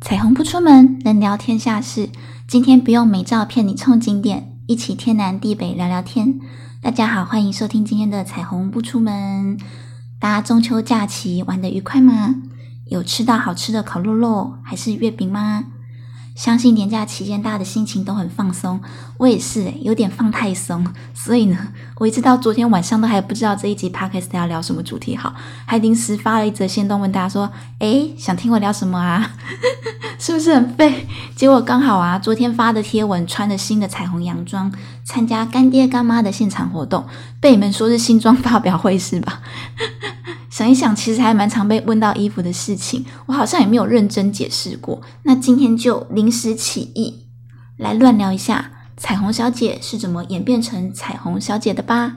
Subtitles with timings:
[0.00, 2.08] 彩虹不出门，能聊天下事。
[2.46, 6.38] 今天不用美照骗你冲景点，一起天南地北聊聊天。
[6.80, 9.58] 大家好，欢迎收听今天的彩虹不出门。
[10.20, 12.36] 大家中秋假期玩得愉快吗？
[12.86, 15.64] 有吃到好吃的烤肉肉还是月饼吗？
[16.38, 18.80] 相信年假期间大家的心情都很放松，
[19.16, 21.58] 我也是有点放太松，所以呢，
[21.98, 25.34] 我一直到昨天晚上都还不知道这一集 podcast 要聊什么主题好，
[25.66, 29.32] 还临时发了一则线动问大家说，诶，想听我聊什么啊？
[30.20, 31.08] 是不是很废？
[31.34, 37.04] 结果刚好啊，昨天发的贴文穿着新的彩虹洋装，参加干爹干妈的现场活动，
[37.40, 39.40] 被你们说是新装发表会是吧？
[40.58, 45.00] 想一想，其实还蛮常被问到衣服的事情，我好像也没有认真解释过。
[45.22, 47.28] 那今天就临时起意
[47.76, 52.16] 来乱聊一下，彩虹小姐是怎么演变成彩虹小姐的吧。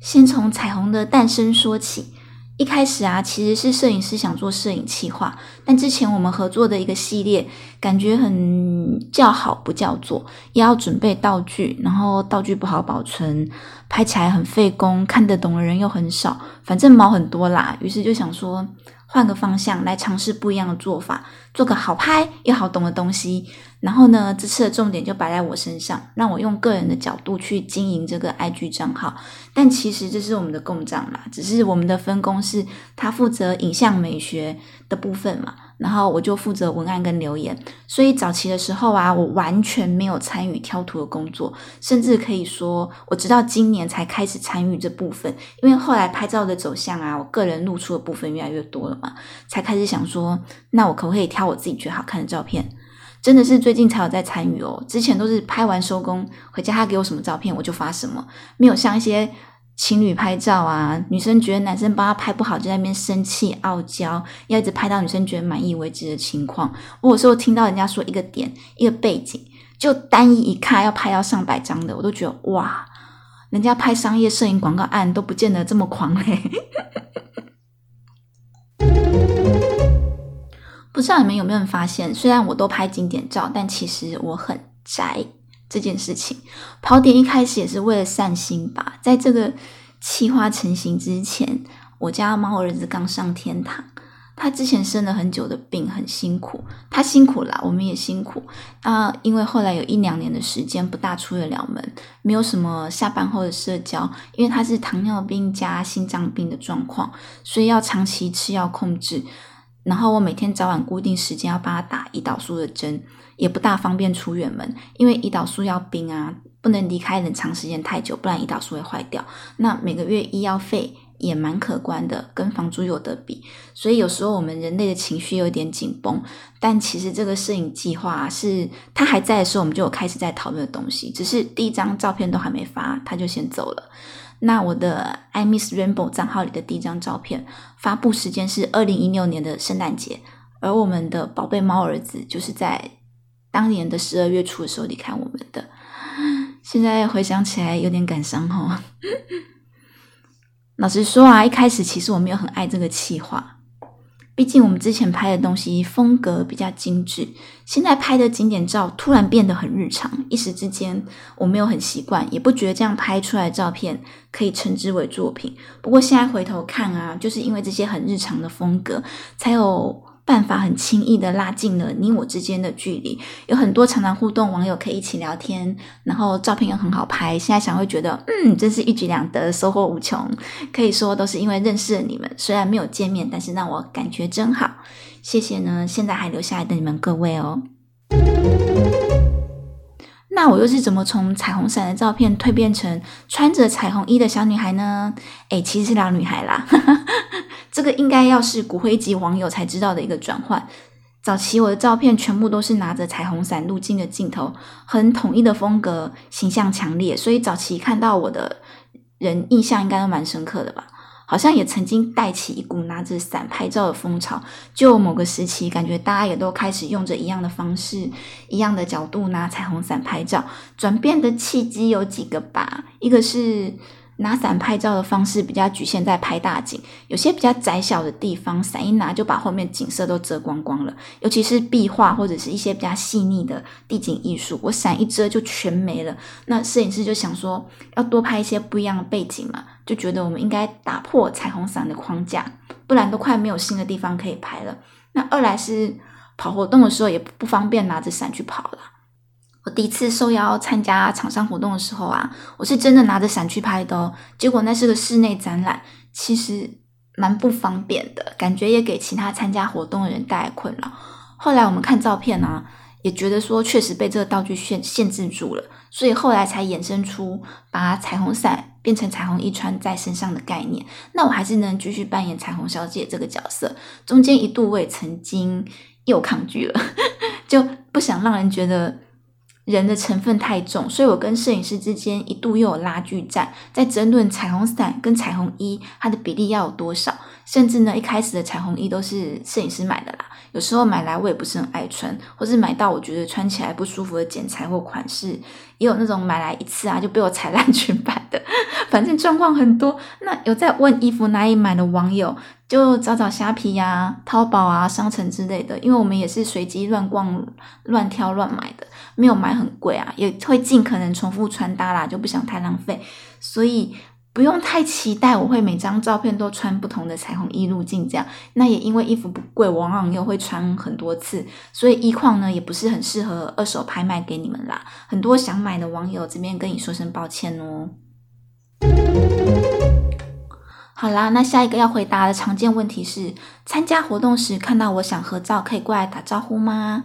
[0.00, 2.14] 先从彩虹的诞生说起。
[2.60, 7.48] 一开始啊，其实是摄影师想做摄影企划，但之前我们合作的一个系列，
[7.80, 13.48] 感觉很叫好不叫做，也要准备道具，然后道具不好保存，
[13.88, 17.74] 拍起来很费工，看得懂的人又很少，反正毛很多啦。
[17.80, 18.68] 于是就想说。
[19.12, 21.24] 换个方向来尝试不一样的做法，
[21.54, 23.46] 做个好拍又好懂的东西。
[23.80, 29.14] 然后呢，这次的重点就摆在我身上，让我用个人的角度去经营这个 IG 账号。
[29.54, 35.54] 但其实这是我们的共账啦，只是我们的分工是他负责影像美学的部分嘛。
[35.78, 45.34] 然后我就负责文案跟留言，所以早期的时候啊，我完全没有参与挑图的工作，甚至可以说，我直到今年才开始参与这部分。
[45.62, 49.14] 因为后来拍照的走向啊，我个人露出的部分越来越多了嘛，
[49.48, 50.38] 才开始想说，
[50.72, 52.68] 那我可不可以挑我自己觉得好看的照片？
[53.22, 59.30] 真的是最近才有在参与哦，之前都是拍完收工回家，他给我什么照片我就发什么，没有像一些。
[59.76, 66.70] 情侣拍照啊，女生觉得男生帮她拍不好，就在那边生气傲娇，要一直拍到女生觉得满意为止的情况。
[67.00, 69.40] 我有时候听到人家说一个点一个背景，
[69.78, 72.84] 就单一一看要拍到上百张的，我都觉得哇，
[73.48, 76.42] 人家拍商业摄影广告案都不见得这么狂嘞。
[81.00, 85.24] 不知道你们有没有发现，虽然我都拍景点照，但其实我很宅。
[85.66, 86.36] 这件事情，
[86.82, 88.98] 跑点一开始也是为了散心吧。
[89.00, 89.50] 在这个
[89.98, 91.64] 气花成型之前，
[91.98, 93.82] 我家猫儿子刚上天堂，
[94.36, 98.42] 他之前生了很久的病，很辛苦，他辛苦啦，我们也辛苦
[98.82, 99.10] 啊。
[99.22, 101.82] 因为后来有一两年的时间不大出得了门，
[102.20, 107.10] 没有什么下班后的社交，因为他是糖尿病加心脏病的状况，
[107.42, 109.22] 所以要长期吃药控制。
[109.90, 113.02] 然后我每天早晚固定时间要帮他打胰岛素的针。
[113.36, 119.24] 也不大方便出远门，因为胰岛素要冰啊，不能离开人长时间太久，不然胰岛素会坏掉。
[119.56, 123.42] 那每个月医药费也蛮可观的，跟房租有得比。
[123.72, 126.22] 所以有时候我们人类的情绪有点紧绷，
[126.60, 131.10] 但其实这个摄影计划是他还在的时候，我们就有开始在讨论的东西。
[131.10, 133.88] 只是第一张照片都还没发，他就先走了。
[134.40, 137.46] 那我的 I Miss Rainbow 账号里的第一张照片
[137.78, 140.20] 发布时间是二零一六年的圣诞节，
[140.60, 142.90] 而我们的宝贝猫儿子就是在。
[143.52, 145.68] 当年的十二月初的时候离开我们的，
[146.62, 148.80] 现在回想起来有点感伤哈。
[150.76, 153.58] 老实说啊，一开始其实我没有很爱这个企划，
[154.40, 157.28] 毕竟我们之前拍的东西风格比较精致，
[157.66, 161.04] 现在拍的景点照突然变得很日常，一时之间
[161.36, 164.00] 我没有很习惯，也不觉得这样拍出来的照片
[164.32, 165.54] 可以称之为作品。
[165.82, 169.02] 不过现在回头看啊，就是因为这些很日常的风格，
[169.36, 170.02] 才有。
[170.30, 173.18] 办法很轻易的拉近了你我之间的距离，
[173.48, 177.36] 有很多常常互动网友可以一起聊天，然后照片又很好拍。
[177.36, 180.30] 现在想会觉得，嗯，真是一举两得，收获无穷。
[180.72, 184.70] 可以说都是因为认识了你们，虽然没有见面，但是让我感觉真好。
[185.20, 187.60] 谢谢呢，现在还留下来的你们各位哦。
[190.40, 195.12] 那我又是怎么从彩虹伞的照片蜕变成穿着彩虹衣的小女孩呢？
[195.50, 196.66] 诶，其实是老女孩啦。
[197.70, 200.66] 这个应该要是骨灰级网友才知道的一个转换。
[201.22, 204.54] 早期我的照片全部都是拿着彩虹伞路径的镜头，
[204.86, 208.56] 很统一的风格，形象强烈，所以早期看到我的
[209.18, 210.86] 人印象应该都蛮深刻的吧。
[211.30, 214.42] 好像也曾经带起一股拿着伞拍照的风潮。
[214.74, 218.10] 就某个时期，感觉大家也都开始用着一样的方式、
[218.48, 220.44] 一样的角度拿彩虹伞拍照。
[220.76, 223.72] 转变的契机有几个吧，一个是。
[224.22, 226.78] 拿伞拍照的方式比较局限在拍大景，
[227.08, 230.94] 有些比较窄小的地方，伞一拿就把后面景色都遮光光了。
[231.20, 236.14] 尤其是壁画或者是一些比较细腻的地景艺术，我伞一遮就全没了。
[236.44, 237.66] 那摄影师就想说，
[237.96, 242.46] 要多拍一些不一样的背景嘛，就觉得我们应该打破彩虹伞的框架，
[242.86, 244.76] 不然都快没有新的地方可以拍了。
[245.14, 245.92] 那二来是
[246.36, 248.78] 跑活动的时候也不方便拿着伞去跑了。
[249.64, 254.14] 我第一次受邀参加厂商活动的时候啊，我是真的拿着伞去拍的哦。
[254.38, 255.82] 结果那是个室内展览，
[256.12, 256.70] 其实
[257.16, 260.92] 蛮不方便的，感觉也给其他参加活动的人带来困扰。
[261.36, 262.64] 后来我们看照片啊，
[263.02, 270.84] 也觉得说确实被这个道具限限制住了，所以后来才衍生出把彩虹伞变成彩虹衣穿在身上的概念。
[271.12, 273.74] 那我还是能继续扮演彩虹小姐这个角色。
[274.04, 275.66] 中间一度我也曾经
[276.04, 276.80] 又抗拒了，
[277.48, 278.98] 就不想让人觉得。
[279.66, 287.14] 人的成分太重，所以我跟摄影师之间一度又有拉锯战，在争论彩虹伞跟彩虹衣它的比例要有多少。
[287.44, 295.38] 甚至呢，一开始的彩虹衣都是摄影师买的啦，有时候买来我也不是很爱穿，或是买到我觉得穿起来不舒服的剪裁或款式，
[295.78, 298.40] 也有那种买来一次啊就被我踩烂全版的，
[298.90, 299.98] 反正状况很多。
[300.20, 302.36] 那有在问衣服哪里买的网友，
[302.68, 307.46] 就找找虾皮呀、淘宝啊、商城之类的，因为我们也是随机乱逛、
[307.84, 308.86] 乱挑、乱买的。
[309.16, 312.98] 没有买很贵啊，也会尽可能重复穿搭啦，就不想太浪费，
[313.38, 313.94] 所以
[314.32, 318.24] 不用太期待我会每张照片都穿不同的彩虹衣路径这样。
[318.54, 324.84] 那也因为衣服不贵，往往又会穿很多次，所以衣况呢也不是很适合二手拍卖给你们啦。
[325.08, 327.90] 很多想买的网友这边跟你说声抱歉哦。
[330.94, 333.34] 好啦，那下一个要回答的常见问题是：
[333.64, 337.04] 参加活动时看到我想合照，可以过来打招呼吗？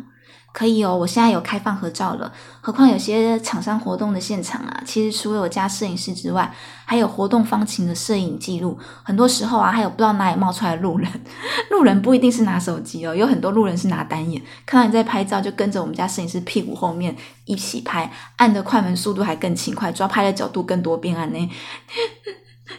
[0.56, 2.32] 可以哦，我现在有开放合照了。
[2.62, 6.50] 何况有些厂商活动的现场啊，其实除了我家摄影师之外，
[6.86, 8.80] 还有活动方琴的摄影记录。
[9.04, 11.12] 很多时候啊，还有不知道哪里冒出来的路人，
[11.72, 17.14] 路人不一定是拿手机哦，有很多路人是拿单眼，看到你在拍照，就跟着我们家摄影师屁股后面
[17.44, 21.50] 一起拍，按的快门速度还更勤快，抓拍的角度更多变暗呢。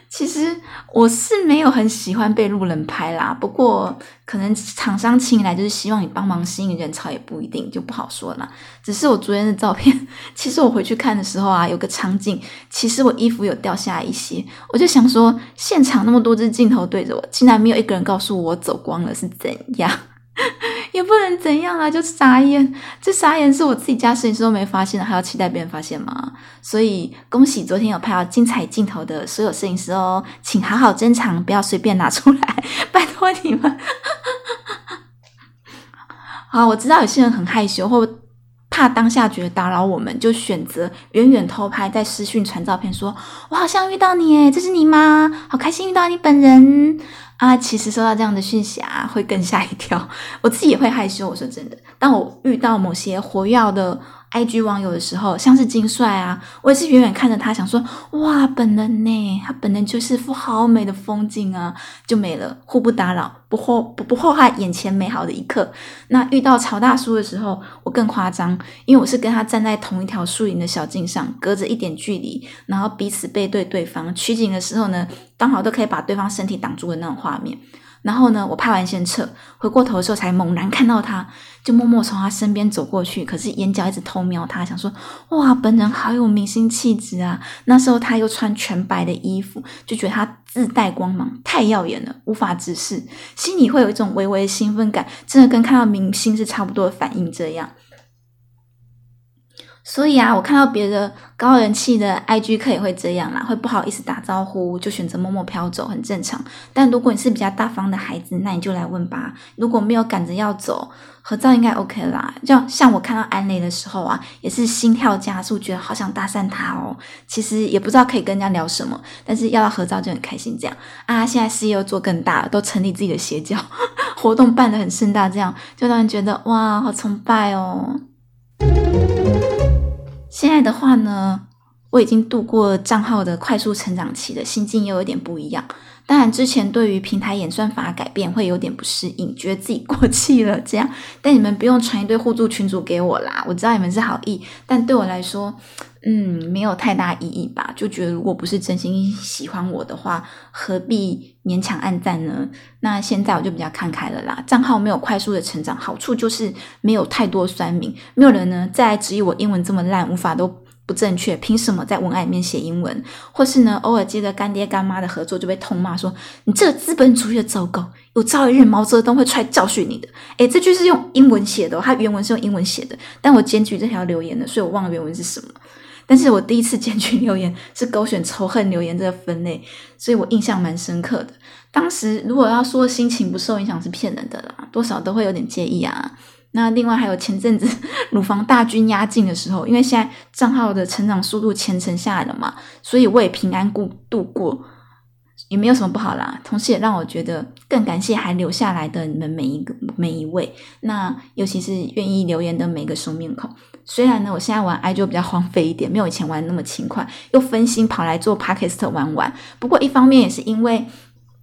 [0.09, 0.57] 其实
[0.93, 8.49] 我是没有很喜欢被路人拍啦，不过可能厂商请来就是希望你帮忙吸引人潮，也不一定就不好说了。
[8.83, 19.91] 只是我昨天的照片， 其实我回去看的时候啊，有个场景，其实我衣服有掉下一些，我就想说，现场那么多只镜头对着我，竟然没有一个人告诉我走光了是怎样。
[20.97, 22.75] 也不能怎样啊，就傻眼。
[23.03, 26.33] 这傻眼是我自己家摄影师都没发现的，还要期待别人发现吗？
[26.63, 33.79] 所以恭喜昨天有拍到精彩镜头的所有摄影师哦，请好好珍藏，不要随便拿出来，拜托你们。
[36.51, 38.09] 好，我知道有些人很害羞，或
[38.71, 43.15] 怕当下觉得打扰我们，就选择远远偷拍，在私讯传照片，说
[43.51, 45.31] 我好像遇到你诶这是你吗？
[45.49, 46.99] 好开心遇到你本人。
[47.39, 50.09] 啊，其实收到这样的讯息啊，会更吓一跳。
[50.41, 51.29] 我自己也会害羞。
[51.29, 54.01] 我说真的，当我遇到某些活跃的。
[54.33, 59.43] IG 网友的时候，像是金帅啊，我也是远远看着他，想说哇，本人呢？
[59.43, 61.73] 他本人就是幅好美的风景啊，
[62.07, 65.73] 就没了，互不打扰，不祸不不祸害眼前美好的一刻。
[66.09, 75.07] 那遇到曹大叔的时候，我更夸张，因为我是跟他站在同一条树林的小径上，隔着一点距离，然后彼此背对对方取景的时候呢，
[75.39, 77.59] 刚好都可以把对方身体挡住的那种画面。
[78.03, 79.29] 然后呢，我拍完先撤，
[79.59, 81.27] 回过头的时候才猛然看到他，
[81.65, 83.25] 就默默从他身边走过去。
[83.25, 84.93] 可是眼角一直偷瞄他，想说
[85.31, 87.41] 哇，本人好有明星气质啊！
[87.65, 93.03] 那时候他又穿全白的衣服，就觉得他自带光芒，太耀眼了，无法直视，
[93.35, 97.33] 心里会有一种微微的兴奋感，真的跟看到明星是差不多的反应。
[97.33, 97.69] 这样。
[99.89, 106.45] 所以啊，我看到别的高人气的 IG 客也会这样啦，会不好意思打招呼，就选择默默飘走，很正常。
[106.73, 109.33] 但如果你是比较大方的孩子，那你就来问吧。
[109.55, 110.91] 如果没有赶着要走，
[111.23, 112.35] 合照应该 OK 啦。
[112.45, 116.97] 就像我看到安雷的时候啊，也是心跳加速，觉得好想搭讪他哦。
[117.29, 120.59] 其实也不知道可以跟人家聊什么，但是要到合照就很开心。
[120.61, 120.77] 这样
[121.07, 123.57] 啊，现在事业又做更大了，都成立自己的邪教，
[124.19, 128.01] 活动办得很盛大，这样就让人觉得哇，好崇拜哦。
[130.37, 131.47] 现在的话呢，
[131.89, 135.65] 我已经度过账号的快速成长期了，心境又有点不一样。
[136.07, 140.89] 当然，之前对于平台演算法改变会有点不适应，觉得自己过气了这样。
[141.21, 145.53] 但你们不用传一堆互助群组给我啦，我知道你们是好意，但对我来说，
[146.07, 147.73] 嗯，没有太大意义吧。
[147.75, 150.23] 就觉得如果不是真心喜欢我的话，
[150.53, 152.49] 何必勉强按赞呢？
[152.81, 154.41] 那现在我就比较看开了啦。
[154.47, 160.66] 账号没有快速的成长，好处就是没有太多酸民，没有人呢再质疑我英文这么烂，无法都。
[160.87, 163.05] 不正确，凭什么在文案里面写英文？
[163.33, 166.15] 或是呢，偶尔接个干爹干妈的合作就被痛骂说
[166.45, 170.09] 你这个资本主义的走狗，有朝一日毛泽东会出来教训你的。
[170.39, 175.49] 诶，这句是用英文写的，它原文是用英文写的，但我检举这条留言的，所以我忘了原文是什么。
[176.09, 179.61] 但是我第一次检举留言是勾选仇恨留言这个分类，
[179.99, 181.31] 所以我印象蛮深刻的。
[181.73, 186.13] 当时如果要说心情不受影响是骗人的啦，多少都会有点介意啊。
[186.57, 187.69] 那另外还有前阵子
[188.11, 194.59] 乳房大军压境的时候，因为现在账号的成长速度前程下来了嘛，所以我也平安过度过，
[195.49, 196.41] 也没有什么不好啦。
[196.43, 203.51] 同时也让我觉得更感谢还留下来的你们每一个每一位，那尤其是愿意留言的每个熟面孔。
[203.85, 209.31] 虽然呢，我现在玩 i 就比较荒废一点，没有以前玩那么勤快，又分心跑来做 p a k i s t 玩玩。
[209.59, 210.87] 不过一方面也是因为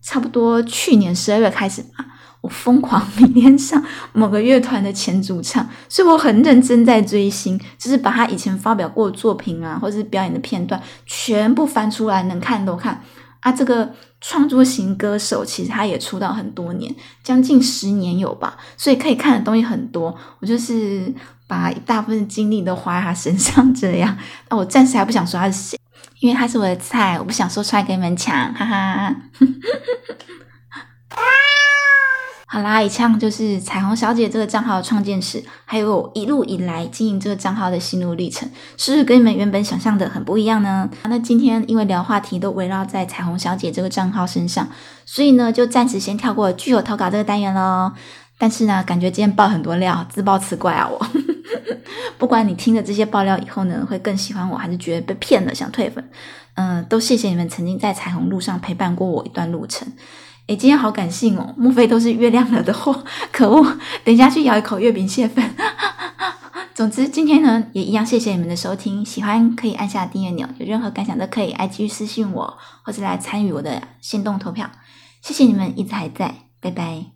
[0.02, 2.06] 差不多去年十二月开始嘛。
[2.44, 3.82] 我疯狂迷恋上
[4.12, 13.02] 某个乐团的前主唱，所以我很认真在追星，就是把他以前发表过的作品啊，或者是表演的片段全部翻出来，能看都看。
[13.40, 20.14] 啊，这个创作型歌手其实他也出道很多年，将近十年有吧，所以可以看的东西很多。
[20.40, 21.14] 我就是
[21.48, 24.18] 把一大部分精力都花在他身上，这样。
[24.50, 25.80] 那我暂时还不想说他是谁，
[26.20, 29.16] 因为他是我的菜，我不想说出来给你们抢，哈哈。
[32.54, 40.88] 好啦，以上就是彩虹小姐这个账号的创建史，还有我一路以来经营这个账号的心路历程，是不是跟你们原本想象的很不一样呢？
[41.06, 44.70] 那今天因为聊话题都围绕在彩虹小姐这个账号身上，
[45.04, 47.92] 所以呢就暂时先跳过具有投稿这个单元喽。
[48.38, 51.08] 但是呢，感觉今天爆很多料，自爆词怪啊我。
[52.20, 56.08] 不管你听了这些爆料以后呢，会更喜欢我还是觉得被骗了想退粉，
[56.54, 59.92] 嗯，都谢谢你们曾经在彩虹路上陪伴过我一段路程。
[60.48, 63.04] 哎，今天好感性哦，莫非都是月亮惹的祸？
[63.32, 63.78] 可恶！
[64.04, 65.56] 等一下去咬一口月饼泄愤。
[66.76, 69.06] 总之，今天呢也一样，谢谢你们的收听。
[69.06, 74.70] 喜欢可以按下订阅钮，有任何感想都可以 IG 私信我，或者来参与我的心动投票。
[75.22, 77.13] 谢谢你们一直还在，拜拜。